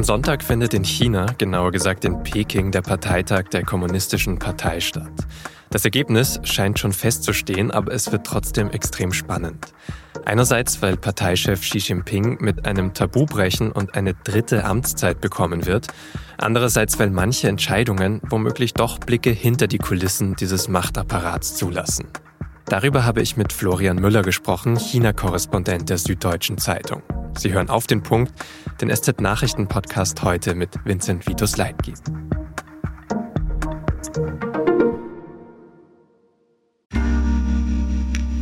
Am 0.00 0.04
Sonntag 0.04 0.42
findet 0.42 0.72
in 0.72 0.82
China, 0.82 1.26
genauer 1.36 1.72
gesagt 1.72 2.06
in 2.06 2.22
Peking, 2.22 2.70
der 2.70 2.80
Parteitag 2.80 3.50
der 3.52 3.64
Kommunistischen 3.64 4.38
Partei 4.38 4.80
statt. 4.80 5.12
Das 5.68 5.84
Ergebnis 5.84 6.40
scheint 6.42 6.78
schon 6.78 6.94
festzustehen, 6.94 7.70
aber 7.70 7.92
es 7.92 8.10
wird 8.10 8.26
trotzdem 8.26 8.70
extrem 8.70 9.12
spannend. 9.12 9.74
Einerseits, 10.24 10.80
weil 10.80 10.96
Parteichef 10.96 11.60
Xi 11.60 11.76
Jinping 11.76 12.38
mit 12.40 12.64
einem 12.64 12.94
Tabu 12.94 13.26
brechen 13.26 13.72
und 13.72 13.94
eine 13.94 14.14
dritte 14.14 14.64
Amtszeit 14.64 15.20
bekommen 15.20 15.66
wird. 15.66 15.88
Andererseits, 16.38 16.98
weil 16.98 17.10
manche 17.10 17.48
Entscheidungen 17.48 18.22
womöglich 18.26 18.72
doch 18.72 19.00
Blicke 19.00 19.28
hinter 19.28 19.66
die 19.66 19.76
Kulissen 19.76 20.34
dieses 20.34 20.68
Machtapparats 20.68 21.56
zulassen. 21.56 22.06
Darüber 22.64 23.04
habe 23.04 23.20
ich 23.20 23.36
mit 23.36 23.52
Florian 23.52 23.96
Müller 23.96 24.22
gesprochen, 24.22 24.78
China-Korrespondent 24.78 25.90
der 25.90 25.98
Süddeutschen 25.98 26.56
Zeitung. 26.56 27.02
Sie 27.36 27.52
hören 27.52 27.68
auf 27.70 27.86
den 27.86 28.02
Punkt, 28.02 28.32
den 28.80 28.94
SZ-Nachrichten-Podcast 28.94 30.22
heute 30.22 30.54
mit 30.54 30.74
Vincent 30.84 31.26
Vitus 31.26 31.56
Leitgeb. 31.56 31.96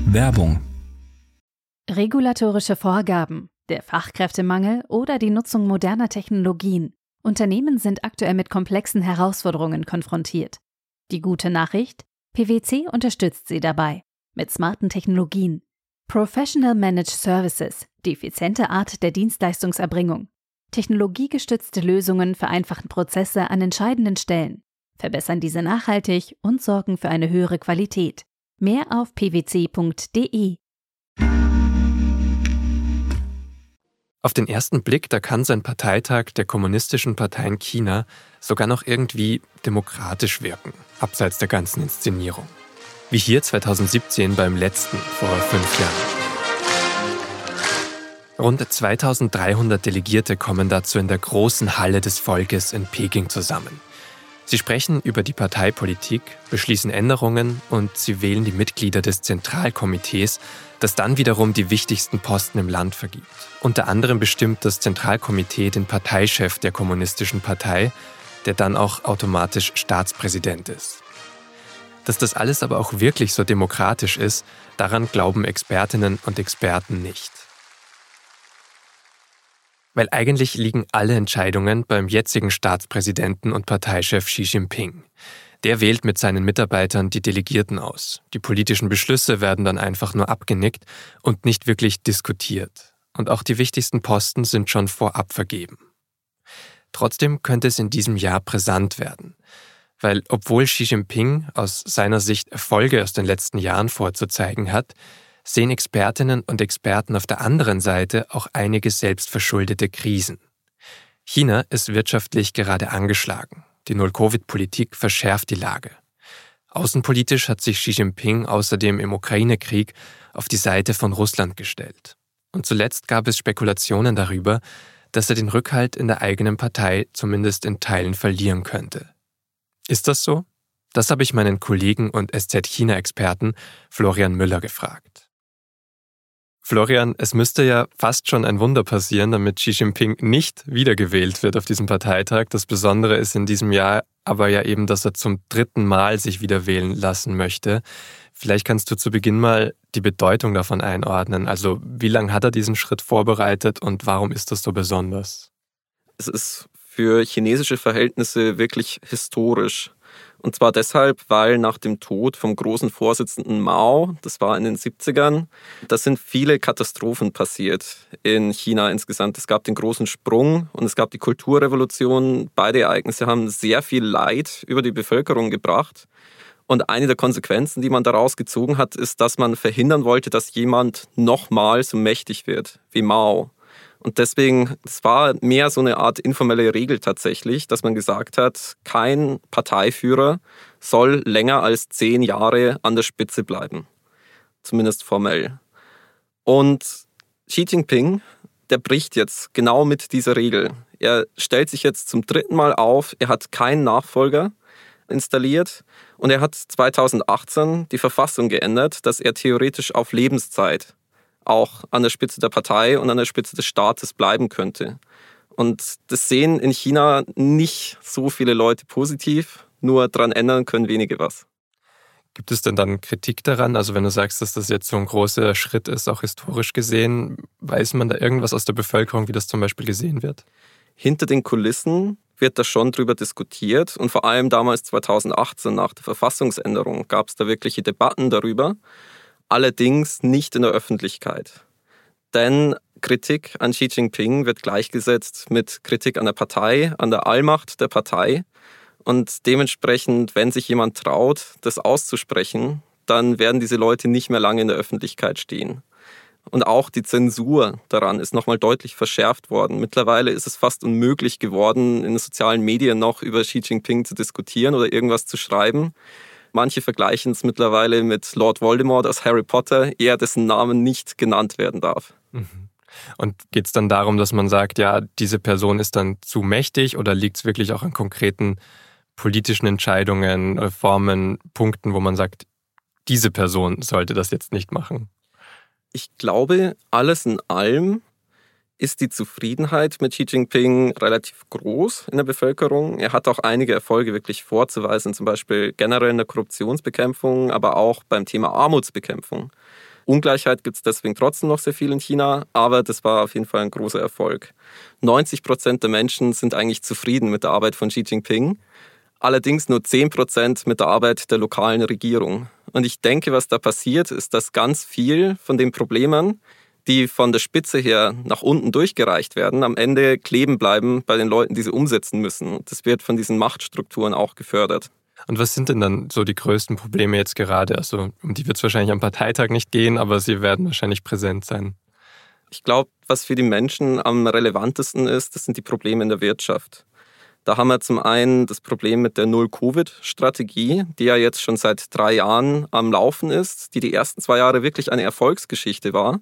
Werbung 0.07 0.61
Regulatorische 1.91 2.77
Vorgaben, 2.77 3.51
der 3.69 3.83
Fachkräftemangel 3.83 4.83
oder 4.89 5.19
die 5.19 5.31
Nutzung 5.31 5.67
moderner 5.67 6.09
Technologien. 6.09 6.95
Unternehmen 7.23 7.79
sind 7.79 8.05
aktuell 8.05 8.35
mit 8.35 8.51
komplexen 8.51 9.03
Herausforderungen 9.03 9.85
konfrontiert. 9.87 10.59
Die 11.11 11.21
gute 11.21 11.51
Nachricht? 11.51 12.05
PwC 12.33 12.87
unterstützt 12.91 13.49
sie 13.49 13.61
dabei 13.61 14.03
mit 14.35 14.51
smarten 14.51 14.89
Technologien. 14.89 15.63
Professional 16.09 16.75
Managed 16.75 17.11
Services, 17.11 17.87
die 18.07 18.15
effiziente 18.15 18.71
Art 18.71 19.03
der 19.03 19.11
Dienstleistungserbringung. 19.11 20.29
Technologiegestützte 20.71 21.83
Lösungen 21.83 22.35
vereinfachen 22.35 22.89
Prozesse 22.89 23.51
an 23.51 23.61
entscheidenden 23.61 24.17
Stellen, 24.17 24.63
verbessern 24.99 25.39
diese 25.39 25.61
nachhaltig 25.61 26.39
und 26.41 26.63
sorgen 26.63 26.97
für 26.97 27.11
eine 27.11 27.29
höhere 27.29 27.59
Qualität. 27.59 28.23
Mehr 28.59 28.87
auf 28.89 29.15
pwc.de. 29.15 30.57
Auf 34.23 34.33
den 34.33 34.49
ersten 34.49 34.83
Blick, 34.83 35.11
da 35.11 35.21
kann 35.21 35.45
sein 35.45 35.63
Parteitag 35.63 36.33
der 36.35 36.47
Kommunistischen 36.47 37.17
Partei 37.17 37.49
in 37.49 37.59
China 37.59 38.07
sogar 38.41 38.67
noch 38.67 38.87
irgendwie 38.87 39.43
demokratisch 39.67 40.41
wirken, 40.41 40.73
abseits 41.01 41.37
der 41.37 41.49
ganzen 41.49 41.83
Inszenierung. 41.83 42.49
Wie 43.11 43.19
hier 43.19 43.41
2017 43.41 44.37
beim 44.37 44.55
letzten, 44.55 44.99
vor 44.99 45.31
fünf 45.31 45.81
Jahren. 45.81 45.95
Rund 48.39 48.71
2300 48.71 49.85
Delegierte 49.85 50.37
kommen 50.37 50.69
dazu 50.69 50.99
in 50.99 51.09
der 51.09 51.17
großen 51.17 51.79
Halle 51.79 52.03
des 52.03 52.19
Volkes 52.19 52.75
in 52.75 52.85
Peking 52.85 53.31
zusammen. 53.31 53.81
Sie 54.45 54.59
sprechen 54.59 55.01
über 55.01 55.23
die 55.23 55.33
Parteipolitik, 55.33 56.21
beschließen 56.51 56.91
Änderungen 56.91 57.63
und 57.71 57.97
sie 57.97 58.21
wählen 58.21 58.45
die 58.45 58.53
Mitglieder 58.53 59.01
des 59.01 59.23
Zentralkomitees, 59.23 60.39
das 60.79 60.95
dann 60.95 61.17
wiederum 61.17 61.55
die 61.55 61.71
wichtigsten 61.71 62.19
Posten 62.19 62.59
im 62.59 62.69
Land 62.69 62.95
vergibt. 62.95 63.27
Unter 63.61 63.89
anderem 63.89 64.21
bestimmt 64.21 64.67
das 64.67 64.81
Zentralkomitee 64.81 65.71
den 65.71 65.87
Parteichef 65.87 66.59
der 66.59 66.73
Kommunistischen 66.73 67.41
Partei, 67.41 67.91
der 68.45 68.53
dann 68.53 68.77
auch 68.77 69.05
automatisch 69.05 69.73
Staatspräsident 69.77 70.69
ist. 70.69 71.03
Dass 72.09 72.17
das 72.17 72.33
alles 72.33 72.63
aber 72.63 72.79
auch 72.79 73.01
wirklich 73.01 73.35
so 73.35 73.45
demokratisch 73.45 74.17
ist, 74.17 74.47
daran 74.79 75.11
glauben 75.13 75.45
Expertinnen 75.45 76.19
und 76.25 76.39
Experten 76.39 77.03
nicht. 77.03 77.31
Weil 79.93 80.09
eigentlich 80.11 80.55
liegen 80.55 80.87
alle 80.91 81.17
Entscheidungen 81.17 81.85
beim 81.87 82.09
jetzigen 82.09 82.51
Staatspräsidenten 82.51 83.53
und 83.53 83.67
Parteichef 83.67 84.25
Xi 84.25 84.45
Jinping. 84.45 85.05
Der 85.65 85.83
wählt 85.83 86.07
mit 86.07 86.17
seinen 86.17 86.45
Mitarbeitern 86.45 87.11
die 87.11 87.21
Delegierten 87.21 87.79
aus. 87.79 88.23
Die 88.33 88.39
politischen 88.39 88.89
Beschlüsse 88.89 89.43
werden 89.43 89.67
dann 89.67 89.77
einfach 89.77 90.15
nur 90.15 90.31
abgenickt 90.31 90.87
und 91.21 91.45
nicht 91.45 91.67
wirklich 91.67 92.03
diskutiert. 92.03 92.95
Und 93.19 93.29
auch 93.29 93.43
die 93.43 93.59
wichtigsten 93.59 94.01
Posten 94.01 94.45
sind 94.45 94.71
schon 94.71 94.89
vorab 94.89 95.35
vergeben. 95.35 95.77
Trotzdem 96.93 97.43
könnte 97.43 97.69
es 97.69 97.79
in 97.79 97.91
diesem 97.91 98.17
Jahr 98.17 98.41
brisant 98.41 98.99
werden. 98.99 99.37
Weil 100.01 100.23
obwohl 100.29 100.65
Xi 100.65 100.85
Jinping 100.85 101.47
aus 101.55 101.83
seiner 101.87 102.21
Sicht 102.21 102.49
Erfolge 102.49 103.03
aus 103.03 103.13
den 103.13 103.25
letzten 103.25 103.59
Jahren 103.59 103.89
vorzuzeigen 103.89 104.73
hat, 104.73 104.95
sehen 105.45 105.71
Expertinnen 105.71 106.43
und 106.43 106.61
Experten 106.61 107.17
auf 107.17 107.27
der 107.27 107.41
anderen 107.41 107.81
Seite 107.81 108.27
auch 108.31 108.47
einige 108.53 108.91
selbstverschuldete 108.91 109.89
Krisen. 109.89 110.39
China 111.25 111.65
ist 111.71 111.93
wirtschaftlich 111.95 112.53
gerade 112.53 112.91
angeschlagen. 112.91 113.65
Die 113.89 113.95
Null-Covid-Politik 113.95 114.95
verschärft 114.95 115.51
die 115.51 115.55
Lage. 115.55 115.91
Außenpolitisch 116.71 117.49
hat 117.49 117.61
sich 117.61 117.79
Xi 117.79 117.93
Jinping 117.93 118.47
außerdem 118.47 119.01
im 119.01 119.13
Ukraine-Krieg 119.13 119.95
auf 120.35 120.49
die 120.49 120.57
Seite 120.57 120.95
von 120.95 121.13
Russland 121.13 121.57
gestellt. 121.57 122.17
Und 122.53 122.67
zuletzt 122.67 123.09
gab 123.09 123.27
es 123.27 123.39
Spekulationen 123.39 124.15
darüber, 124.15 124.61
dass 125.13 125.31
er 125.31 125.37
den 125.37 125.49
Rückhalt 125.49 125.97
in 125.97 126.09
der 126.09 126.23
eigenen 126.23 126.57
Partei 126.57 127.07
zumindest 127.13 127.65
in 127.65 127.81
Teilen 127.81 128.15
verlieren 128.15 128.63
könnte. 128.63 129.09
Ist 129.89 130.07
das 130.07 130.23
so? 130.23 130.45
Das 130.93 131.11
habe 131.11 131.23
ich 131.23 131.35
meinen 131.35 131.61
Kollegen 131.61 132.11
und 132.11 132.31
SZ-China-Experten 132.35 133.55
Florian 133.91 134.35
Müller 134.35 134.61
gefragt. 134.61 135.29
Florian, 136.61 137.15
es 137.17 137.33
müsste 137.33 137.63
ja 137.63 137.87
fast 137.97 138.29
schon 138.29 138.45
ein 138.45 138.61
Wunder 138.61 138.85
passieren, 138.85 139.31
damit 139.33 139.57
Xi 139.57 139.71
Jinping 139.71 140.19
nicht 140.21 140.65
wiedergewählt 140.67 141.43
wird 141.43 141.57
auf 141.57 141.65
diesem 141.65 141.87
Parteitag. 141.87 142.49
Das 142.51 142.67
Besondere 142.67 143.17
ist 143.17 143.35
in 143.35 143.47
diesem 143.47 143.73
Jahr 143.73 144.05
aber 144.29 144.49
ja 144.49 144.63
eben, 144.63 144.87
dass 144.87 145.07
er 145.07 145.15
zum 145.15 145.41
dritten 145.49 145.87
Mal 145.87 146.19
sich 146.19 146.43
wieder 146.43 146.67
wählen 146.67 146.95
lassen 146.95 147.35
möchte. 147.35 147.81
Vielleicht 148.35 148.67
kannst 148.67 148.91
du 148.91 148.97
zu 148.97 149.11
Beginn 149.11 149.41
mal 149.41 149.75
die 149.95 150.03
Bedeutung 150.03 150.53
davon 150.53 150.83
einordnen. 150.83 151.49
Also 151.49 151.81
wie 151.83 152.09
lange 152.09 152.35
hat 152.35 152.45
er 152.45 152.51
diesen 152.51 152.77
Schritt 152.77 153.01
vorbereitet 153.01 153.81
und 153.81 154.05
warum 154.05 154.31
ist 154.31 154.53
das 154.53 154.63
so 154.63 154.73
besonders? 154.73 155.51
Es 156.19 156.29
ist 156.29 156.69
für 156.99 157.25
chinesische 157.25 157.77
Verhältnisse 157.77 158.59
wirklich 158.59 158.99
historisch. 159.09 159.93
Und 160.39 160.57
zwar 160.57 160.73
deshalb, 160.73 161.21
weil 161.29 161.57
nach 161.57 161.79
dem 161.79 162.01
Tod 162.01 162.37
vom 162.37 162.57
großen 162.57 162.91
Vorsitzenden 162.91 163.61
Mao, 163.61 164.17
das 164.23 164.41
war 164.41 164.57
in 164.57 164.65
den 164.65 164.77
70ern, 164.77 165.45
da 165.87 165.97
sind 165.97 166.19
viele 166.19 166.59
Katastrophen 166.59 167.33
passiert 167.33 167.99
in 168.25 168.53
China 168.53 168.91
insgesamt. 168.91 169.39
Es 169.39 169.47
gab 169.47 169.63
den 169.63 169.77
großen 169.77 170.09
Sprung 170.09 170.69
und 170.73 170.87
es 170.87 170.97
gab 170.97 171.13
die 171.13 171.19
Kulturrevolution. 171.19 172.51
Beide 172.57 172.81
Ereignisse 172.81 173.27
haben 173.27 173.49
sehr 173.49 173.81
viel 173.83 174.03
Leid 174.03 174.65
über 174.67 174.83
die 174.83 174.91
Bevölkerung 174.91 175.51
gebracht. 175.51 176.09
Und 176.67 176.91
eine 176.91 177.07
der 177.07 177.15
Konsequenzen, 177.15 177.81
die 177.81 177.91
man 177.91 178.03
daraus 178.03 178.37
gezogen 178.37 178.77
hat, 178.77 178.97
ist, 178.97 179.21
dass 179.21 179.39
man 179.39 179.55
verhindern 179.55 180.03
wollte, 180.03 180.31
dass 180.31 180.53
jemand 180.53 181.05
nochmal 181.15 181.85
so 181.85 181.97
mächtig 181.97 182.49
wird 182.49 182.81
wie 182.91 183.03
Mao. 183.03 183.53
Und 184.01 184.19
deswegen, 184.19 184.77
es 184.85 185.03
war 185.03 185.35
mehr 185.41 185.71
so 185.71 185.81
eine 185.81 185.97
Art 185.97 186.19
informelle 186.19 186.73
Regel 186.75 187.01
tatsächlich, 187.01 187.67
dass 187.67 187.83
man 187.83 187.95
gesagt 187.95 188.39
hat, 188.39 188.77
kein 188.85 189.41
Parteiführer 189.51 190.41
soll 190.81 191.23
länger 191.25 191.63
als 191.63 191.89
zehn 191.89 192.23
Jahre 192.23 192.79
an 192.83 192.95
der 192.95 193.03
Spitze 193.03 193.43
bleiben. 193.43 193.87
Zumindest 194.63 195.03
formell. 195.03 195.59
Und 196.45 196.85
Xi 197.49 197.65
Jinping, 197.69 198.21
der 198.71 198.79
bricht 198.79 199.17
jetzt 199.17 199.53
genau 199.55 199.85
mit 199.85 200.13
dieser 200.13 200.37
Regel. 200.37 200.71
Er 200.99 201.27
stellt 201.37 201.71
sich 201.71 201.83
jetzt 201.83 202.09
zum 202.09 202.23
dritten 202.23 202.55
Mal 202.55 202.75
auf, 202.75 203.17
er 203.19 203.29
hat 203.29 203.51
keinen 203.53 203.85
Nachfolger 203.85 204.53
installiert 205.09 205.85
und 206.19 206.31
er 206.31 206.41
hat 206.41 206.55
2018 206.55 207.89
die 207.91 207.99
Verfassung 207.99 208.49
geändert, 208.49 209.07
dass 209.07 209.21
er 209.21 209.35
theoretisch 209.35 209.95
auf 209.95 210.13
Lebenszeit 210.13 210.95
auch 211.49 211.85
an 211.91 212.03
der 212.03 212.11
Spitze 212.11 212.41
der 212.41 212.49
Partei 212.49 212.99
und 212.99 213.11
an 213.11 213.17
der 213.17 213.25
Spitze 213.25 213.57
des 213.57 213.67
Staates 213.67 214.13
bleiben 214.13 214.49
könnte. 214.49 214.99
Und 215.51 215.97
das 216.07 216.29
sehen 216.29 216.61
in 216.61 216.73
China 216.73 217.25
nicht 217.35 217.99
so 218.03 218.31
viele 218.31 218.55
Leute 218.55 218.87
positiv, 218.87 219.67
nur 219.81 220.09
daran 220.09 220.33
ändern 220.33 220.65
können 220.65 220.89
wenige 220.89 221.19
was. 221.19 221.47
Gibt 222.35 222.53
es 222.53 222.63
denn 222.63 222.77
dann 222.77 223.01
Kritik 223.01 223.43
daran? 223.43 223.75
Also 223.75 223.95
wenn 223.95 224.05
du 224.05 224.11
sagst, 224.11 224.41
dass 224.41 224.53
das 224.53 224.69
jetzt 224.69 224.87
so 224.87 224.97
ein 224.97 225.07
großer 225.07 225.57
Schritt 225.57 225.89
ist, 225.89 226.09
auch 226.09 226.21
historisch 226.21 226.73
gesehen, 226.73 227.39
weiß 227.61 227.95
man 227.95 228.09
da 228.09 228.17
irgendwas 228.19 228.55
aus 228.55 228.65
der 228.65 228.75
Bevölkerung, 228.75 229.27
wie 229.27 229.33
das 229.33 229.49
zum 229.49 229.59
Beispiel 229.59 229.87
gesehen 229.87 230.23
wird? 230.23 230.45
Hinter 230.95 231.27
den 231.27 231.43
Kulissen 231.43 232.19
wird 232.37 232.59
da 232.59 232.63
schon 232.63 232.93
drüber 232.93 233.17
diskutiert 233.17 233.97
und 233.97 234.11
vor 234.11 234.25
allem 234.25 234.51
damals 234.51 234.85
2018 234.85 235.75
nach 235.75 235.95
der 235.95 236.05
Verfassungsänderung 236.05 237.09
gab 237.09 237.29
es 237.29 237.35
da 237.35 237.49
wirkliche 237.49 237.83
Debatten 237.83 238.31
darüber 238.31 238.77
allerdings 239.49 240.23
nicht 240.23 240.55
in 240.55 240.63
der 240.63 240.71
Öffentlichkeit. 240.73 241.65
Denn 242.35 242.75
Kritik 243.01 243.55
an 243.59 243.73
Xi 243.73 243.89
Jinping 243.91 244.45
wird 244.45 244.63
gleichgesetzt 244.63 245.51
mit 245.51 245.83
Kritik 245.85 246.19
an 246.19 246.27
der 246.27 246.33
Partei, 246.33 246.93
an 246.99 247.11
der 247.11 247.27
Allmacht 247.27 247.81
der 247.81 247.89
Partei. 247.89 248.45
Und 249.05 249.47
dementsprechend, 249.47 250.35
wenn 250.35 250.53
sich 250.53 250.69
jemand 250.69 250.97
traut, 250.97 251.55
das 251.63 251.79
auszusprechen, 251.79 252.83
dann 253.07 253.39
werden 253.39 253.61
diese 253.61 253.77
Leute 253.77 254.09
nicht 254.09 254.29
mehr 254.29 254.41
lange 254.41 254.61
in 254.61 254.69
der 254.69 254.77
Öffentlichkeit 254.77 255.39
stehen. 255.39 255.83
Und 256.51 256.67
auch 256.67 256.91
die 256.91 257.03
Zensur 257.03 257.79
daran 257.89 258.21
ist 258.21 258.35
nochmal 258.35 258.59
deutlich 258.59 258.97
verschärft 258.97 259.51
worden. 259.51 259.81
Mittlerweile 259.81 260.31
ist 260.31 260.47
es 260.47 260.57
fast 260.57 260.83
unmöglich 260.83 261.39
geworden, 261.39 261.99
in 261.99 262.13
den 262.13 262.19
sozialen 262.19 262.63
Medien 262.63 262.99
noch 262.99 263.23
über 263.23 263.43
Xi 263.43 263.61
Jinping 263.63 264.05
zu 264.05 264.15
diskutieren 264.15 264.75
oder 264.75 264.93
irgendwas 264.93 265.27
zu 265.27 265.37
schreiben. 265.37 265.93
Manche 266.53 266.81
vergleichen 266.81 267.33
es 267.33 267.45
mittlerweile 267.45 268.03
mit 268.03 268.35
Lord 268.35 268.61
Voldemort 268.61 269.07
aus 269.07 269.25
Harry 269.25 269.43
Potter, 269.43 269.93
er 269.99 270.17
dessen 270.17 270.47
Namen 270.47 270.83
nicht 270.83 271.19
genannt 271.19 271.59
werden 271.59 271.81
darf. 271.81 272.15
Mhm. 272.33 272.69
Und 273.17 273.35
geht 273.51 273.67
es 273.67 273.73
dann 273.73 273.89
darum, 273.89 274.17
dass 274.17 274.33
man 274.33 274.49
sagt, 274.49 274.79
ja, 274.79 275.01
diese 275.19 275.39
Person 275.39 275.79
ist 275.79 275.97
dann 275.97 276.17
zu 276.23 276.43
mächtig 276.43 276.97
oder 276.97 277.15
liegt 277.15 277.37
es 277.37 277.45
wirklich 277.45 277.73
auch 277.73 277.83
an 277.83 277.93
konkreten 277.93 278.57
politischen 279.17 279.67
Entscheidungen, 279.67 280.59
Reformen, 280.59 281.39
Punkten, 281.55 281.93
wo 281.93 282.01
man 282.01 282.17
sagt, 282.17 282.45
diese 283.09 283.31
Person 283.31 283.83
sollte 283.83 284.15
das 284.15 284.31
jetzt 284.31 284.53
nicht 284.53 284.73
machen? 284.73 285.09
Ich 285.93 286.09
glaube, 286.19 286.77
alles 286.91 287.27
in 287.27 287.41
allem 287.49 288.03
ist 288.79 289.01
die 289.01 289.09
Zufriedenheit 289.09 289.97
mit 290.01 290.13
Xi 290.13 290.25
Jinping 290.29 290.93
relativ 290.97 291.45
groß 291.51 292.07
in 292.11 292.17
der 292.17 292.25
Bevölkerung. 292.25 292.99
Er 292.99 293.13
hat 293.13 293.27
auch 293.27 293.41
einige 293.41 293.75
Erfolge 293.75 294.13
wirklich 294.13 294.45
vorzuweisen, 294.45 295.15
zum 295.15 295.27
Beispiel 295.27 295.75
generell 295.77 296.11
in 296.11 296.17
der 296.17 296.27
Korruptionsbekämpfung, 296.27 297.51
aber 297.51 297.77
auch 297.77 298.05
beim 298.05 298.25
Thema 298.25 298.51
Armutsbekämpfung. 298.51 299.51
Ungleichheit 300.05 300.65
gibt 300.65 300.77
es 300.77 300.83
deswegen 300.83 301.15
trotzdem 301.15 301.51
noch 301.51 301.59
sehr 301.59 301.75
viel 301.75 301.93
in 301.93 302.01
China, 302.01 302.47
aber 302.55 302.83
das 302.83 303.05
war 303.05 303.25
auf 303.25 303.35
jeden 303.35 303.45
Fall 303.45 303.63
ein 303.63 303.71
großer 303.71 304.01
Erfolg. 304.01 304.55
90 305.03 305.43
Prozent 305.43 305.83
der 305.83 305.91
Menschen 305.91 306.33
sind 306.33 306.55
eigentlich 306.55 306.83
zufrieden 306.83 307.31
mit 307.31 307.43
der 307.43 307.51
Arbeit 307.51 307.75
von 307.75 307.91
Xi 307.91 308.05
Jinping, 308.07 308.59
allerdings 309.21 309.69
nur 309.69 309.85
10 309.85 310.09
Prozent 310.09 310.67
mit 310.67 310.81
der 310.81 310.87
Arbeit 310.87 311.31
der 311.31 311.39
lokalen 311.39 311.83
Regierung. 311.83 312.49
Und 312.73 312.87
ich 312.87 313.01
denke, 313.01 313.33
was 313.33 313.49
da 313.49 313.59
passiert, 313.59 314.11
ist, 314.11 314.33
dass 314.35 314.53
ganz 314.53 314.85
viel 314.85 315.37
von 315.43 315.59
den 315.59 315.73
Problemen, 315.73 316.41
die 316.89 317.07
von 317.07 317.31
der 317.33 317.39
Spitze 317.39 317.79
her 317.79 318.15
nach 318.25 318.43
unten 318.43 318.73
durchgereicht 318.73 319.37
werden, 319.37 319.63
am 319.63 319.77
Ende 319.77 320.19
kleben 320.19 320.59
bleiben 320.59 321.03
bei 321.07 321.17
den 321.17 321.29
Leuten, 321.29 321.55
die 321.55 321.63
sie 321.63 321.71
umsetzen 321.71 322.21
müssen. 322.21 322.61
Das 322.65 322.85
wird 322.85 323.03
von 323.03 323.17
diesen 323.17 323.39
Machtstrukturen 323.39 324.15
auch 324.15 324.35
gefördert. 324.35 324.91
Und 325.27 325.39
was 325.39 325.55
sind 325.55 325.69
denn 325.69 325.81
dann 325.81 326.11
so 326.11 326.25
die 326.25 326.35
größten 326.35 326.77
Probleme 326.77 327.17
jetzt 327.17 327.37
gerade? 327.37 327.77
Also 327.77 328.11
um 328.23 328.35
die 328.35 328.47
wird 328.47 328.57
es 328.57 328.63
wahrscheinlich 328.63 328.93
am 328.93 329.01
Parteitag 329.01 329.51
nicht 329.51 329.71
gehen, 329.71 329.99
aber 329.99 330.21
sie 330.21 330.41
werden 330.41 330.67
wahrscheinlich 330.67 331.05
präsent 331.05 331.45
sein. 331.45 331.75
Ich 332.51 332.63
glaube, 332.63 332.91
was 333.07 333.25
für 333.25 333.35
die 333.35 333.43
Menschen 333.43 334.05
am 334.05 334.27
relevantesten 334.27 335.07
ist, 335.07 335.35
das 335.35 335.45
sind 335.45 335.57
die 335.57 335.63
Probleme 335.63 336.03
in 336.03 336.09
der 336.09 336.21
Wirtschaft. 336.21 336.87
Da 337.49 337.57
haben 337.57 337.69
wir 337.69 337.81
zum 337.81 337.99
einen 337.99 338.45
das 338.45 338.61
Problem 338.61 339.01
mit 339.01 339.17
der 339.17 339.25
Null-Covid-Strategie, 339.25 340.85
die 340.99 341.05
ja 341.05 341.17
jetzt 341.17 341.41
schon 341.41 341.57
seit 341.57 341.87
drei 341.97 342.13
Jahren 342.13 342.67
am 342.73 342.93
Laufen 342.93 343.31
ist, 343.31 343.75
die 343.75 343.81
die 343.81 343.95
ersten 343.95 344.21
zwei 344.21 344.37
Jahre 344.37 344.63
wirklich 344.63 344.93
eine 344.93 345.01
Erfolgsgeschichte 345.01 345.95
war 345.95 346.21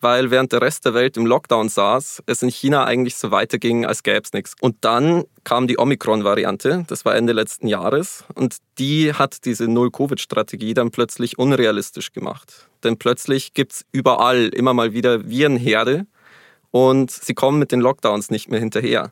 weil 0.00 0.30
während 0.30 0.52
der 0.52 0.62
Rest 0.62 0.84
der 0.84 0.94
Welt 0.94 1.16
im 1.16 1.26
Lockdown 1.26 1.68
saß, 1.68 2.22
es 2.26 2.42
in 2.44 2.50
China 2.50 2.84
eigentlich 2.84 3.16
so 3.16 3.32
weiterging, 3.32 3.84
als 3.84 4.04
gäbe 4.04 4.20
es 4.22 4.32
nichts. 4.32 4.54
Und 4.60 4.76
dann 4.82 5.24
kam 5.42 5.66
die 5.66 5.76
Omikron-Variante, 5.76 6.84
das 6.86 7.04
war 7.04 7.16
Ende 7.16 7.32
letzten 7.32 7.66
Jahres, 7.66 8.24
und 8.36 8.58
die 8.78 9.12
hat 9.12 9.44
diese 9.44 9.66
Null-Covid-Strategie 9.66 10.74
dann 10.74 10.92
plötzlich 10.92 11.36
unrealistisch 11.36 12.12
gemacht. 12.12 12.68
Denn 12.84 12.96
plötzlich 12.96 13.54
gibt 13.54 13.72
es 13.72 13.84
überall 13.90 14.50
immer 14.54 14.72
mal 14.72 14.92
wieder 14.92 15.28
Virenherde 15.28 16.06
und 16.70 17.10
sie 17.10 17.34
kommen 17.34 17.58
mit 17.58 17.72
den 17.72 17.80
Lockdowns 17.80 18.30
nicht 18.30 18.48
mehr 18.48 18.60
hinterher. 18.60 19.10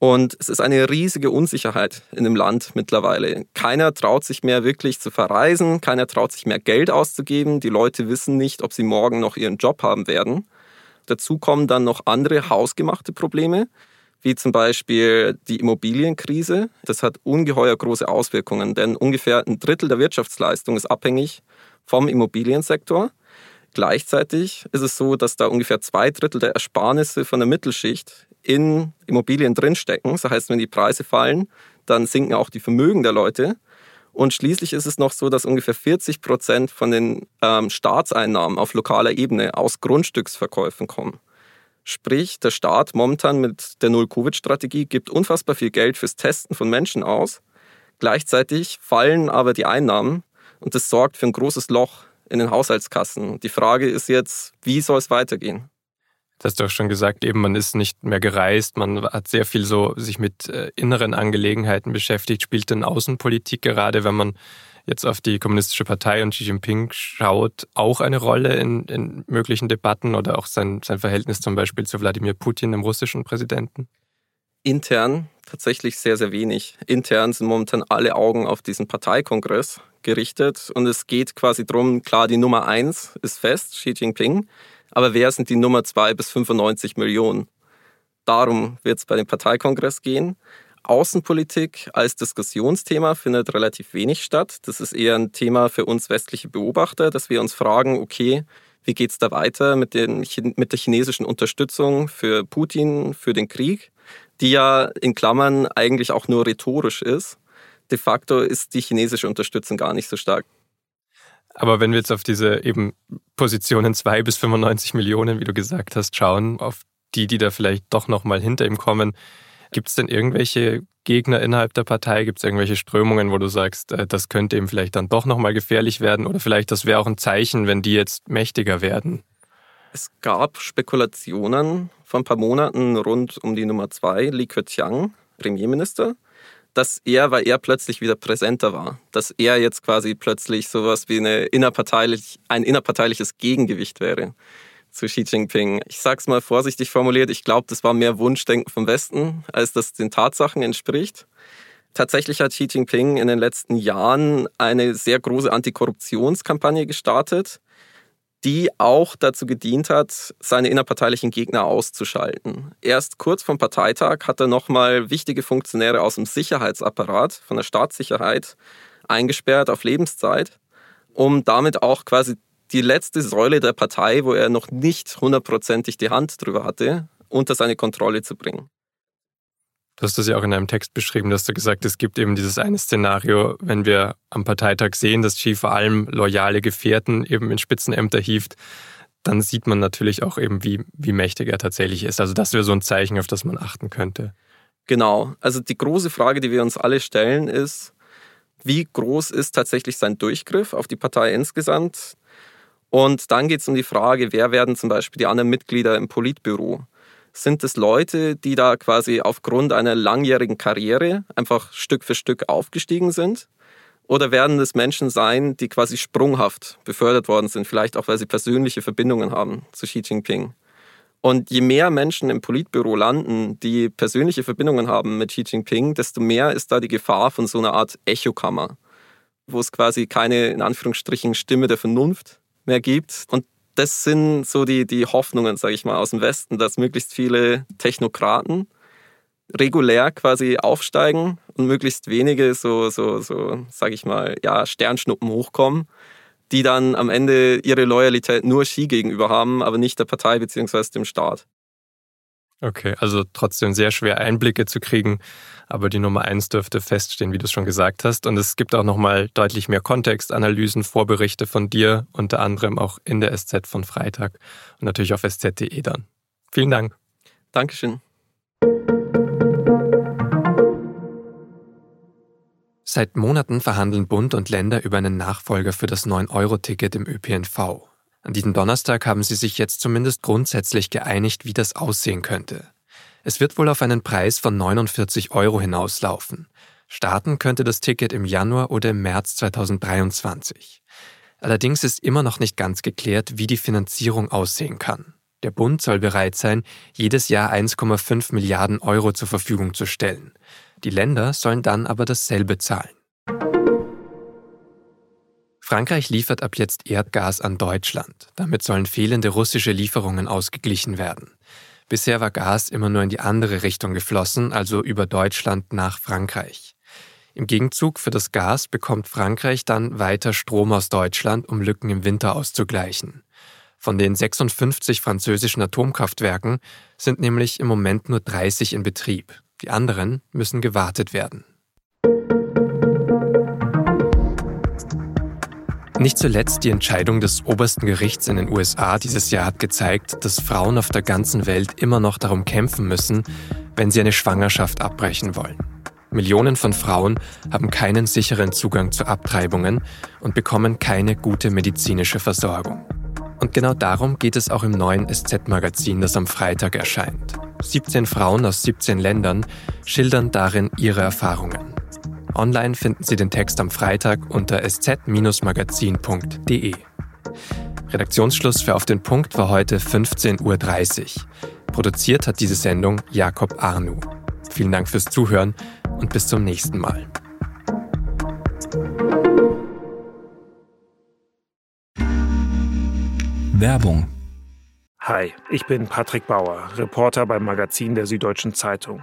Und 0.00 0.34
es 0.40 0.48
ist 0.48 0.62
eine 0.62 0.88
riesige 0.88 1.30
Unsicherheit 1.30 2.00
in 2.12 2.24
dem 2.24 2.34
Land 2.34 2.70
mittlerweile. 2.74 3.44
Keiner 3.52 3.92
traut 3.92 4.24
sich 4.24 4.42
mehr 4.42 4.64
wirklich 4.64 4.98
zu 4.98 5.10
verreisen, 5.10 5.82
keiner 5.82 6.06
traut 6.06 6.32
sich 6.32 6.46
mehr 6.46 6.58
Geld 6.58 6.90
auszugeben. 6.90 7.60
Die 7.60 7.68
Leute 7.68 8.08
wissen 8.08 8.38
nicht, 8.38 8.62
ob 8.62 8.72
sie 8.72 8.82
morgen 8.82 9.20
noch 9.20 9.36
ihren 9.36 9.58
Job 9.58 9.82
haben 9.82 10.06
werden. 10.06 10.48
Dazu 11.04 11.36
kommen 11.36 11.66
dann 11.66 11.84
noch 11.84 12.06
andere 12.06 12.48
hausgemachte 12.48 13.12
Probleme, 13.12 13.68
wie 14.22 14.34
zum 14.34 14.52
Beispiel 14.52 15.38
die 15.48 15.56
Immobilienkrise. 15.56 16.70
Das 16.82 17.02
hat 17.02 17.16
ungeheuer 17.22 17.76
große 17.76 18.08
Auswirkungen, 18.08 18.74
denn 18.74 18.96
ungefähr 18.96 19.46
ein 19.46 19.58
Drittel 19.58 19.90
der 19.90 19.98
Wirtschaftsleistung 19.98 20.78
ist 20.78 20.86
abhängig 20.86 21.42
vom 21.84 22.08
Immobiliensektor. 22.08 23.10
Gleichzeitig 23.74 24.64
ist 24.72 24.80
es 24.80 24.96
so, 24.96 25.16
dass 25.16 25.36
da 25.36 25.46
ungefähr 25.46 25.82
zwei 25.82 26.10
Drittel 26.10 26.40
der 26.40 26.52
Ersparnisse 26.52 27.26
von 27.26 27.38
der 27.38 27.46
Mittelschicht 27.46 28.29
in 28.50 28.92
Immobilien 29.06 29.54
drinstecken. 29.54 30.10
Das 30.10 30.24
heißt, 30.24 30.48
wenn 30.48 30.58
die 30.58 30.66
Preise 30.66 31.04
fallen, 31.04 31.48
dann 31.86 32.06
sinken 32.06 32.34
auch 32.34 32.50
die 32.50 32.58
Vermögen 32.58 33.04
der 33.04 33.12
Leute. 33.12 33.56
Und 34.12 34.34
schließlich 34.34 34.72
ist 34.72 34.86
es 34.86 34.98
noch 34.98 35.12
so, 35.12 35.28
dass 35.28 35.44
ungefähr 35.44 35.74
40 35.74 36.20
Prozent 36.20 36.72
von 36.72 36.90
den 36.90 37.28
ähm, 37.42 37.70
Staatseinnahmen 37.70 38.58
auf 38.58 38.74
lokaler 38.74 39.16
Ebene 39.16 39.54
aus 39.54 39.80
Grundstücksverkäufen 39.80 40.88
kommen. 40.88 41.20
Sprich, 41.84 42.40
der 42.40 42.50
Staat 42.50 42.90
momentan 42.92 43.40
mit 43.40 43.80
der 43.82 43.90
Null-Covid-Strategie 43.90 44.86
gibt 44.86 45.10
unfassbar 45.10 45.54
viel 45.54 45.70
Geld 45.70 45.96
fürs 45.96 46.16
Testen 46.16 46.56
von 46.56 46.68
Menschen 46.68 47.04
aus. 47.04 47.40
Gleichzeitig 48.00 48.78
fallen 48.80 49.30
aber 49.30 49.52
die 49.52 49.64
Einnahmen 49.64 50.24
und 50.58 50.74
das 50.74 50.90
sorgt 50.90 51.16
für 51.16 51.26
ein 51.26 51.32
großes 51.32 51.70
Loch 51.70 52.02
in 52.28 52.40
den 52.40 52.50
Haushaltskassen. 52.50 53.38
Die 53.40 53.48
Frage 53.48 53.88
ist 53.88 54.08
jetzt, 54.08 54.52
wie 54.62 54.80
soll 54.80 54.98
es 54.98 55.08
weitergehen? 55.08 55.69
Du 56.40 56.46
hast 56.46 56.58
doch 56.58 56.70
schon 56.70 56.88
gesagt, 56.88 57.22
eben 57.22 57.42
man 57.42 57.54
ist 57.54 57.74
nicht 57.74 58.02
mehr 58.02 58.18
gereist, 58.18 58.78
man 58.78 59.04
hat 59.04 59.28
sehr 59.28 59.44
viel 59.44 59.66
so 59.66 59.92
sich 59.96 60.18
mit 60.18 60.48
äh, 60.48 60.70
inneren 60.74 61.12
Angelegenheiten 61.12 61.92
beschäftigt. 61.92 62.42
Spielt 62.42 62.70
denn 62.70 62.82
Außenpolitik 62.82 63.60
gerade, 63.60 64.04
wenn 64.04 64.14
man 64.14 64.32
jetzt 64.86 65.04
auf 65.04 65.20
die 65.20 65.38
Kommunistische 65.38 65.84
Partei 65.84 66.22
und 66.22 66.30
Xi 66.32 66.44
Jinping 66.44 66.92
schaut, 66.92 67.68
auch 67.74 68.00
eine 68.00 68.16
Rolle 68.16 68.54
in, 68.56 68.84
in 68.84 69.22
möglichen 69.26 69.68
Debatten 69.68 70.14
oder 70.14 70.38
auch 70.38 70.46
sein, 70.46 70.80
sein 70.82 70.98
Verhältnis 70.98 71.40
zum 71.40 71.56
Beispiel 71.56 71.84
zu 71.84 72.00
Wladimir 72.00 72.32
Putin, 72.32 72.72
dem 72.72 72.80
russischen 72.80 73.22
Präsidenten? 73.22 73.86
Intern 74.62 75.28
tatsächlich 75.44 75.98
sehr, 75.98 76.16
sehr 76.16 76.32
wenig. 76.32 76.78
Intern 76.86 77.34
sind 77.34 77.48
momentan 77.48 77.82
alle 77.90 78.16
Augen 78.16 78.46
auf 78.46 78.62
diesen 78.62 78.88
Parteikongress 78.88 79.82
gerichtet 80.00 80.70
und 80.74 80.86
es 80.86 81.06
geht 81.06 81.36
quasi 81.36 81.66
darum, 81.66 82.00
klar, 82.00 82.28
die 82.28 82.38
Nummer 82.38 82.66
eins 82.66 83.14
ist 83.20 83.38
fest, 83.38 83.72
Xi 83.72 83.90
Jinping. 83.90 84.48
Aber 84.90 85.14
wer 85.14 85.30
sind 85.32 85.48
die 85.48 85.56
Nummer 85.56 85.84
2 85.84 86.14
bis 86.14 86.30
95 86.30 86.96
Millionen? 86.96 87.48
Darum 88.24 88.78
wird 88.82 88.98
es 88.98 89.06
bei 89.06 89.16
dem 89.16 89.26
Parteikongress 89.26 90.02
gehen. 90.02 90.36
Außenpolitik 90.82 91.90
als 91.92 92.16
Diskussionsthema 92.16 93.14
findet 93.14 93.54
relativ 93.54 93.92
wenig 93.94 94.22
statt. 94.22 94.58
Das 94.62 94.80
ist 94.80 94.92
eher 94.92 95.14
ein 95.14 95.32
Thema 95.32 95.68
für 95.68 95.84
uns 95.84 96.08
westliche 96.10 96.48
Beobachter, 96.48 97.10
dass 97.10 97.30
wir 97.30 97.40
uns 97.40 97.52
fragen, 97.52 98.00
okay, 98.00 98.44
wie 98.84 98.94
geht 98.94 99.10
es 99.10 99.18
da 99.18 99.30
weiter 99.30 99.76
mit, 99.76 99.94
den, 99.94 100.24
mit 100.56 100.72
der 100.72 100.78
chinesischen 100.78 101.26
Unterstützung 101.26 102.08
für 102.08 102.44
Putin, 102.44 103.14
für 103.14 103.34
den 103.34 103.46
Krieg, 103.46 103.92
die 104.40 104.52
ja 104.52 104.84
in 105.00 105.14
Klammern 105.14 105.66
eigentlich 105.66 106.12
auch 106.12 106.28
nur 106.28 106.46
rhetorisch 106.46 107.02
ist. 107.02 107.36
De 107.90 107.98
facto 107.98 108.40
ist 108.40 108.74
die 108.74 108.80
chinesische 108.80 109.28
Unterstützung 109.28 109.76
gar 109.76 109.92
nicht 109.92 110.08
so 110.08 110.16
stark. 110.16 110.46
Aber 111.54 111.80
wenn 111.80 111.90
wir 111.92 111.98
jetzt 111.98 112.12
auf 112.12 112.22
diese 112.22 112.64
eben 112.64 112.92
Positionen 113.36 113.94
2 113.94 114.22
bis 114.22 114.36
95 114.36 114.94
Millionen, 114.94 115.40
wie 115.40 115.44
du 115.44 115.52
gesagt 115.52 115.96
hast, 115.96 116.14
schauen, 116.16 116.60
auf 116.60 116.82
die, 117.14 117.26
die 117.26 117.38
da 117.38 117.50
vielleicht 117.50 117.84
doch 117.90 118.08
nochmal 118.08 118.40
hinter 118.40 118.64
ihm 118.66 118.78
kommen, 118.78 119.12
gibt 119.72 119.88
es 119.88 119.94
denn 119.94 120.08
irgendwelche 120.08 120.82
Gegner 121.04 121.40
innerhalb 121.40 121.74
der 121.74 121.84
Partei? 121.84 122.24
Gibt 122.24 122.38
es 122.38 122.44
irgendwelche 122.44 122.76
Strömungen, 122.76 123.30
wo 123.30 123.38
du 123.38 123.48
sagst, 123.48 123.92
äh, 123.92 124.06
das 124.06 124.28
könnte 124.28 124.56
ihm 124.56 124.68
vielleicht 124.68 124.96
dann 124.96 125.08
doch 125.08 125.26
nochmal 125.26 125.54
gefährlich 125.54 126.00
werden? 126.00 126.26
Oder 126.26 126.40
vielleicht 126.40 126.70
das 126.70 126.84
wäre 126.84 126.98
auch 126.98 127.06
ein 127.06 127.18
Zeichen, 127.18 127.66
wenn 127.66 127.82
die 127.82 127.94
jetzt 127.94 128.28
mächtiger 128.28 128.80
werden? 128.80 129.22
Es 129.92 130.10
gab 130.20 130.58
Spekulationen 130.58 131.90
vor 132.04 132.20
ein 132.20 132.24
paar 132.24 132.36
Monaten 132.36 132.96
rund 132.96 133.38
um 133.42 133.56
die 133.56 133.66
Nummer 133.66 133.90
2, 133.90 134.26
Li 134.26 134.46
Keqiang, 134.46 135.14
Premierminister 135.38 136.14
dass 136.74 137.00
er, 137.04 137.30
weil 137.30 137.46
er 137.46 137.58
plötzlich 137.58 138.00
wieder 138.00 138.16
präsenter 138.16 138.72
war, 138.72 139.00
dass 139.12 139.34
er 139.36 139.58
jetzt 139.58 139.82
quasi 139.82 140.14
plötzlich 140.14 140.68
sowas 140.68 141.08
wie 141.08 141.18
eine 141.18 141.44
innerparteilich, 141.46 142.38
ein 142.48 142.62
innerparteiliches 142.62 143.38
Gegengewicht 143.38 144.00
wäre 144.00 144.34
zu 144.90 145.06
Xi 145.06 145.24
Jinping. 145.26 145.80
Ich 145.86 146.00
sag's 146.00 146.26
mal 146.26 146.40
vorsichtig 146.40 146.90
formuliert, 146.90 147.30
ich 147.30 147.44
glaube, 147.44 147.66
das 147.68 147.84
war 147.84 147.94
mehr 147.94 148.18
Wunschdenken 148.18 148.70
vom 148.70 148.86
Westen, 148.86 149.44
als 149.52 149.72
das 149.72 149.92
den 149.92 150.10
Tatsachen 150.10 150.62
entspricht. 150.62 151.26
Tatsächlich 151.94 152.40
hat 152.40 152.52
Xi 152.52 152.68
Jinping 152.70 153.16
in 153.16 153.28
den 153.28 153.38
letzten 153.38 153.76
Jahren 153.76 154.48
eine 154.58 154.94
sehr 154.94 155.18
große 155.18 155.52
Antikorruptionskampagne 155.52 156.86
gestartet, 156.86 157.60
die 158.44 158.70
auch 158.78 159.16
dazu 159.16 159.46
gedient 159.46 159.90
hat, 159.90 160.34
seine 160.40 160.68
innerparteilichen 160.68 161.30
Gegner 161.30 161.64
auszuschalten. 161.64 162.72
Erst 162.80 163.18
kurz 163.18 163.42
vom 163.42 163.58
Parteitag 163.58 164.26
hat 164.26 164.40
er 164.40 164.46
nochmal 164.46 165.10
wichtige 165.10 165.42
Funktionäre 165.42 166.00
aus 166.00 166.14
dem 166.14 166.26
Sicherheitsapparat, 166.26 167.32
von 167.32 167.56
der 167.58 167.64
Staatssicherheit, 167.64 168.56
eingesperrt 169.08 169.68
auf 169.68 169.84
Lebenszeit, 169.84 170.58
um 171.12 171.44
damit 171.44 171.82
auch 171.82 172.04
quasi 172.04 172.36
die 172.72 172.82
letzte 172.82 173.20
Säule 173.20 173.60
der 173.60 173.72
Partei, 173.72 174.24
wo 174.24 174.32
er 174.32 174.48
noch 174.48 174.70
nicht 174.70 175.20
hundertprozentig 175.20 175.98
die 175.98 176.10
Hand 176.10 176.34
drüber 176.44 176.64
hatte, 176.64 177.08
unter 177.28 177.54
seine 177.54 177.76
Kontrolle 177.76 178.22
zu 178.22 178.36
bringen. 178.36 178.70
Du 180.00 180.04
hast 180.04 180.16
das 180.16 180.28
ja 180.28 180.38
auch 180.38 180.42
in 180.44 180.54
einem 180.54 180.66
Text 180.66 180.94
beschrieben, 180.94 181.28
dass 181.28 181.44
du 181.44 181.52
gesagt, 181.52 181.84
es 181.84 181.98
gibt 181.98 182.18
eben 182.18 182.34
dieses 182.34 182.56
eine 182.56 182.78
Szenario, 182.78 183.58
wenn 183.60 183.84
wir 183.84 184.16
am 184.30 184.44
Parteitag 184.44 184.94
sehen, 184.94 185.20
dass 185.20 185.34
Xi 185.34 185.54
vor 185.54 185.72
allem 185.72 186.08
loyale 186.10 186.62
Gefährten 186.62 187.26
eben 187.26 187.50
in 187.50 187.58
Spitzenämter 187.58 188.18
hieft, 188.18 188.56
dann 189.24 189.42
sieht 189.42 189.66
man 189.66 189.78
natürlich 189.78 190.22
auch 190.22 190.38
eben, 190.38 190.64
wie, 190.64 190.80
wie 190.94 191.12
mächtig 191.12 191.50
er 191.50 191.58
tatsächlich 191.58 192.04
ist. 192.04 192.18
Also 192.18 192.32
das 192.32 192.54
wäre 192.54 192.64
so 192.64 192.72
ein 192.72 192.80
Zeichen, 192.80 193.18
auf 193.18 193.26
das 193.26 193.44
man 193.44 193.58
achten 193.58 193.90
könnte. 193.90 194.32
Genau. 194.86 195.34
Also 195.42 195.60
die 195.60 195.76
große 195.76 196.08
Frage, 196.08 196.40
die 196.40 196.50
wir 196.50 196.62
uns 196.62 196.78
alle 196.78 197.00
stellen, 197.00 197.46
ist, 197.46 197.92
wie 198.64 198.88
groß 198.90 199.30
ist 199.30 199.54
tatsächlich 199.54 199.98
sein 199.98 200.16
Durchgriff 200.16 200.72
auf 200.72 200.88
die 200.88 200.96
Partei 200.96 201.34
insgesamt? 201.34 202.16
Und 202.88 203.30
dann 203.30 203.48
geht 203.48 203.60
es 203.60 203.68
um 203.68 203.74
die 203.74 203.82
Frage, 203.82 204.32
wer 204.32 204.50
werden 204.50 204.76
zum 204.76 204.88
Beispiel 204.88 205.18
die 205.18 205.26
anderen 205.26 205.50
Mitglieder 205.50 205.94
im 205.96 206.08
Politbüro? 206.08 206.86
Sind 207.32 207.62
es 207.62 207.76
Leute, 207.76 208.36
die 208.36 208.54
da 208.54 208.76
quasi 208.76 209.20
aufgrund 209.20 209.72
einer 209.72 209.94
langjährigen 209.94 210.58
Karriere 210.58 211.24
einfach 211.36 211.72
Stück 211.72 212.04
für 212.04 212.14
Stück 212.14 212.48
aufgestiegen 212.48 213.12
sind? 213.12 213.48
Oder 214.08 214.32
werden 214.32 214.58
es 214.58 214.74
Menschen 214.74 215.08
sein, 215.08 215.56
die 215.56 215.68
quasi 215.68 215.96
sprunghaft 215.96 216.78
befördert 216.84 217.28
worden 217.28 217.46
sind, 217.46 217.66
vielleicht 217.66 217.96
auch 217.96 218.08
weil 218.08 218.18
sie 218.18 218.26
persönliche 218.26 218.82
Verbindungen 218.82 219.30
haben 219.30 219.62
zu 219.70 219.86
Xi 219.86 220.02
Jinping? 220.04 220.54
Und 221.20 221.50
je 221.50 221.60
mehr 221.60 221.90
Menschen 221.90 222.30
im 222.30 222.40
Politbüro 222.40 222.96
landen, 222.96 223.60
die 223.60 223.88
persönliche 223.88 224.42
Verbindungen 224.42 224.88
haben 224.88 225.18
mit 225.18 225.30
Xi 225.30 225.44
Jinping, 225.46 225.94
desto 225.94 226.20
mehr 226.20 226.50
ist 226.52 226.72
da 226.72 226.80
die 226.80 226.88
Gefahr 226.88 227.30
von 227.30 227.46
so 227.46 227.58
einer 227.58 227.74
Art 227.74 227.98
Echokammer, 228.04 228.76
wo 229.46 229.60
es 229.60 229.70
quasi 229.70 230.08
keine, 230.08 230.48
in 230.48 230.62
Anführungsstrichen, 230.62 231.34
Stimme 231.34 231.68
der 231.68 231.76
Vernunft 231.76 232.40
mehr 232.64 232.80
gibt. 232.80 233.26
Und 233.30 233.44
das 233.80 234.04
sind 234.04 234.46
so 234.46 234.64
die, 234.64 234.86
die 234.86 235.06
Hoffnungen, 235.06 235.56
sage 235.56 235.74
ich 235.74 235.84
mal, 235.84 235.96
aus 235.96 236.10
dem 236.10 236.20
Westen, 236.20 236.58
dass 236.58 236.76
möglichst 236.76 237.14
viele 237.14 237.66
Technokraten 237.78 238.68
regulär 239.58 240.10
quasi 240.12 240.58
aufsteigen 240.58 241.38
und 241.54 241.66
möglichst 241.66 242.08
wenige 242.08 242.54
so, 242.54 242.90
so, 242.90 243.20
so 243.20 243.66
sage 243.70 243.94
ich 243.94 244.04
mal, 244.04 244.36
ja, 244.44 244.66
Sternschnuppen 244.66 245.28
hochkommen 245.28 245.88
die 246.52 246.62
dann 246.62 246.94
am 246.94 247.10
Ende 247.10 247.60
ihre 247.62 247.84
Loyalität 247.84 248.44
nur 248.44 248.64
Ski 248.64 248.88
gegenüber 248.88 249.28
haben, 249.28 249.62
aber 249.62 249.78
nicht 249.78 249.98
der 249.98 250.04
Partei 250.04 250.38
bzw. 250.38 250.82
dem 250.94 251.04
Staat. 251.04 251.46
Okay, 252.62 252.94
also 252.98 253.24
trotzdem 253.32 253.72
sehr 253.72 253.90
schwer 253.90 254.18
Einblicke 254.18 254.66
zu 254.66 254.80
kriegen, 254.80 255.18
aber 255.66 255.88
die 255.88 255.98
Nummer 255.98 256.26
eins 256.26 256.50
dürfte 256.50 256.82
feststehen, 256.82 257.32
wie 257.32 257.38
du 257.38 257.46
es 257.46 257.52
schon 257.52 257.64
gesagt 257.64 258.04
hast. 258.04 258.26
Und 258.26 258.36
es 258.36 258.54
gibt 258.56 258.74
auch 258.74 258.82
nochmal 258.82 259.30
deutlich 259.32 259.68
mehr 259.68 259.80
Kontextanalysen, 259.80 260.84
Vorberichte 260.84 261.46
von 261.46 261.70
dir, 261.70 262.06
unter 262.12 262.40
anderem 262.40 262.78
auch 262.78 262.98
in 263.04 263.20
der 263.20 263.34
SZ 263.36 263.66
von 263.66 263.84
Freitag 263.84 264.38
und 264.78 264.84
natürlich 264.84 265.14
auf 265.14 265.22
sz.de 265.22 265.80
dann. 265.80 266.04
Vielen 266.52 266.70
Dank. 266.70 266.96
Dankeschön. 267.52 268.00
Seit 272.84 273.16
Monaten 273.16 273.60
verhandeln 273.60 274.08
Bund 274.08 274.34
und 274.34 274.50
Länder 274.50 274.84
über 274.84 274.98
einen 274.98 275.16
Nachfolger 275.16 275.72
für 275.72 275.86
das 275.86 276.06
9-Euro-Ticket 276.06 276.96
im 276.96 277.06
ÖPNV. 277.06 277.89
An 278.22 278.32
diesem 278.32 278.52
Donnerstag 278.52 279.06
haben 279.06 279.22
sie 279.22 279.34
sich 279.34 279.56
jetzt 279.58 279.80
zumindest 279.80 280.22
grundsätzlich 280.22 280.90
geeinigt, 280.90 281.44
wie 281.44 281.54
das 281.54 281.74
aussehen 281.74 282.22
könnte. 282.22 282.68
Es 283.22 283.40
wird 283.40 283.58
wohl 283.58 283.68
auf 283.68 283.82
einen 283.82 284.02
Preis 284.02 284.38
von 284.38 284.56
49 284.56 285.30
Euro 285.30 285.60
hinauslaufen. 285.60 286.48
Starten 286.86 287.38
könnte 287.38 287.64
das 287.64 287.80
Ticket 287.80 288.12
im 288.12 288.24
Januar 288.24 288.70
oder 288.70 288.90
im 288.90 289.02
März 289.02 289.36
2023. 289.36 290.82
Allerdings 291.38 291.84
ist 291.84 292.00
immer 292.00 292.22
noch 292.22 292.40
nicht 292.40 292.56
ganz 292.56 292.82
geklärt, 292.82 293.38
wie 293.38 293.46
die 293.46 293.56
Finanzierung 293.56 294.30
aussehen 294.30 294.78
kann. 294.78 295.14
Der 295.42 295.50
Bund 295.50 295.80
soll 295.80 295.98
bereit 295.98 296.34
sein, 296.34 296.64
jedes 296.94 297.28
Jahr 297.30 297.50
1,5 297.50 298.34
Milliarden 298.34 298.80
Euro 298.80 299.12
zur 299.12 299.28
Verfügung 299.28 299.72
zu 299.72 299.86
stellen. 299.86 300.32
Die 300.84 300.90
Länder 300.90 301.32
sollen 301.32 301.62
dann 301.62 301.86
aber 301.86 302.04
dasselbe 302.04 302.58
zahlen. 302.58 302.90
Frankreich 305.70 306.10
liefert 306.10 306.42
ab 306.42 306.58
jetzt 306.58 306.90
Erdgas 306.90 307.40
an 307.40 307.56
Deutschland. 307.56 308.26
Damit 308.34 308.64
sollen 308.64 308.86
fehlende 308.86 309.28
russische 309.28 309.70
Lieferungen 309.70 310.26
ausgeglichen 310.26 310.98
werden. 310.98 311.30
Bisher 311.88 312.20
war 312.20 312.32
Gas 312.32 312.70
immer 312.70 312.88
nur 312.88 313.04
in 313.04 313.08
die 313.08 313.20
andere 313.20 313.62
Richtung 313.62 313.94
geflossen, 313.94 314.52
also 314.52 314.82
über 314.82 315.06
Deutschland 315.06 315.72
nach 315.72 316.00
Frankreich. 316.00 316.74
Im 317.34 317.46
Gegenzug 317.46 318.00
für 318.00 318.10
das 318.10 318.32
Gas 318.32 318.66
bekommt 318.66 319.06
Frankreich 319.06 319.64
dann 319.64 320.00
weiter 320.00 320.32
Strom 320.32 320.72
aus 320.72 320.88
Deutschland, 320.88 321.48
um 321.48 321.62
Lücken 321.62 321.88
im 321.88 322.02
Winter 322.02 322.34
auszugleichen. 322.34 323.22
Von 323.78 323.96
den 323.96 324.16
56 324.16 325.00
französischen 325.00 325.62
Atomkraftwerken 325.62 326.58
sind 326.98 327.20
nämlich 327.20 327.60
im 327.60 327.68
Moment 327.68 328.08
nur 328.08 328.18
30 328.18 328.72
in 328.72 328.82
Betrieb. 328.82 329.40
Die 329.62 329.70
anderen 329.70 330.20
müssen 330.32 330.62
gewartet 330.62 331.12
werden. 331.12 331.44
Nicht 336.00 336.16
zuletzt 336.16 336.64
die 336.64 336.70
Entscheidung 336.70 337.20
des 337.20 337.44
obersten 337.44 337.84
Gerichts 337.84 338.26
in 338.26 338.36
den 338.36 338.50
USA 338.50 338.98
dieses 338.98 339.30
Jahr 339.30 339.44
hat 339.44 339.58
gezeigt, 339.58 340.24
dass 340.24 340.40
Frauen 340.40 340.78
auf 340.78 340.88
der 340.88 341.02
ganzen 341.02 341.44
Welt 341.44 341.74
immer 341.76 342.00
noch 342.00 342.16
darum 342.16 342.46
kämpfen 342.46 342.88
müssen, 342.88 343.22
wenn 343.76 343.90
sie 343.90 344.00
eine 344.00 344.10
Schwangerschaft 344.10 344.80
abbrechen 344.80 345.36
wollen. 345.36 345.58
Millionen 346.10 346.56
von 346.56 346.72
Frauen 346.72 347.20
haben 347.52 347.68
keinen 347.68 348.06
sicheren 348.06 348.50
Zugang 348.50 348.92
zu 348.92 349.04
Abtreibungen 349.04 349.82
und 350.20 350.34
bekommen 350.34 350.78
keine 350.78 351.16
gute 351.16 351.50
medizinische 351.50 352.18
Versorgung. 352.18 352.82
Und 353.38 353.52
genau 353.52 353.74
darum 353.74 354.18
geht 354.18 354.36
es 354.36 354.48
auch 354.48 354.62
im 354.62 354.70
neuen 354.70 355.06
SZ-Magazin, 355.06 356.00
das 356.00 356.16
am 356.16 356.26
Freitag 356.26 356.76
erscheint. 356.76 357.34
17 357.62 358.06
Frauen 358.06 358.46
aus 358.46 358.62
17 358.62 358.98
Ländern 358.98 359.44
schildern 359.84 360.30
darin 360.30 360.70
ihre 360.78 361.02
Erfahrungen. 361.02 361.79
Online 362.34 362.74
finden 362.74 363.04
Sie 363.04 363.16
den 363.16 363.30
Text 363.30 363.60
am 363.60 363.70
Freitag 363.70 364.30
unter 364.30 364.62
sz-magazin.de. 364.62 366.74
Redaktionsschluss 367.88 368.62
für 368.62 368.74
Auf 368.74 368.86
den 368.86 369.02
Punkt 369.02 369.36
war 369.36 369.48
heute 369.48 369.78
15.30 369.78 371.16
Uhr. 371.16 371.22
Produziert 371.66 372.26
hat 372.26 372.40
diese 372.40 372.54
Sendung 372.54 373.02
Jakob 373.10 373.62
Arnu. 373.62 373.96
Vielen 374.50 374.72
Dank 374.72 374.88
fürs 374.88 375.04
Zuhören 375.04 375.54
und 375.98 376.12
bis 376.12 376.26
zum 376.26 376.44
nächsten 376.44 376.78
Mal. 376.78 377.06
Werbung 383.52 384.08
Hi, 385.02 385.32
ich 385.50 385.66
bin 385.66 385.86
Patrick 385.86 386.26
Bauer, 386.26 386.68
Reporter 386.76 387.24
beim 387.24 387.44
Magazin 387.44 387.94
der 387.94 388.06
Süddeutschen 388.06 388.54
Zeitung. 388.54 389.02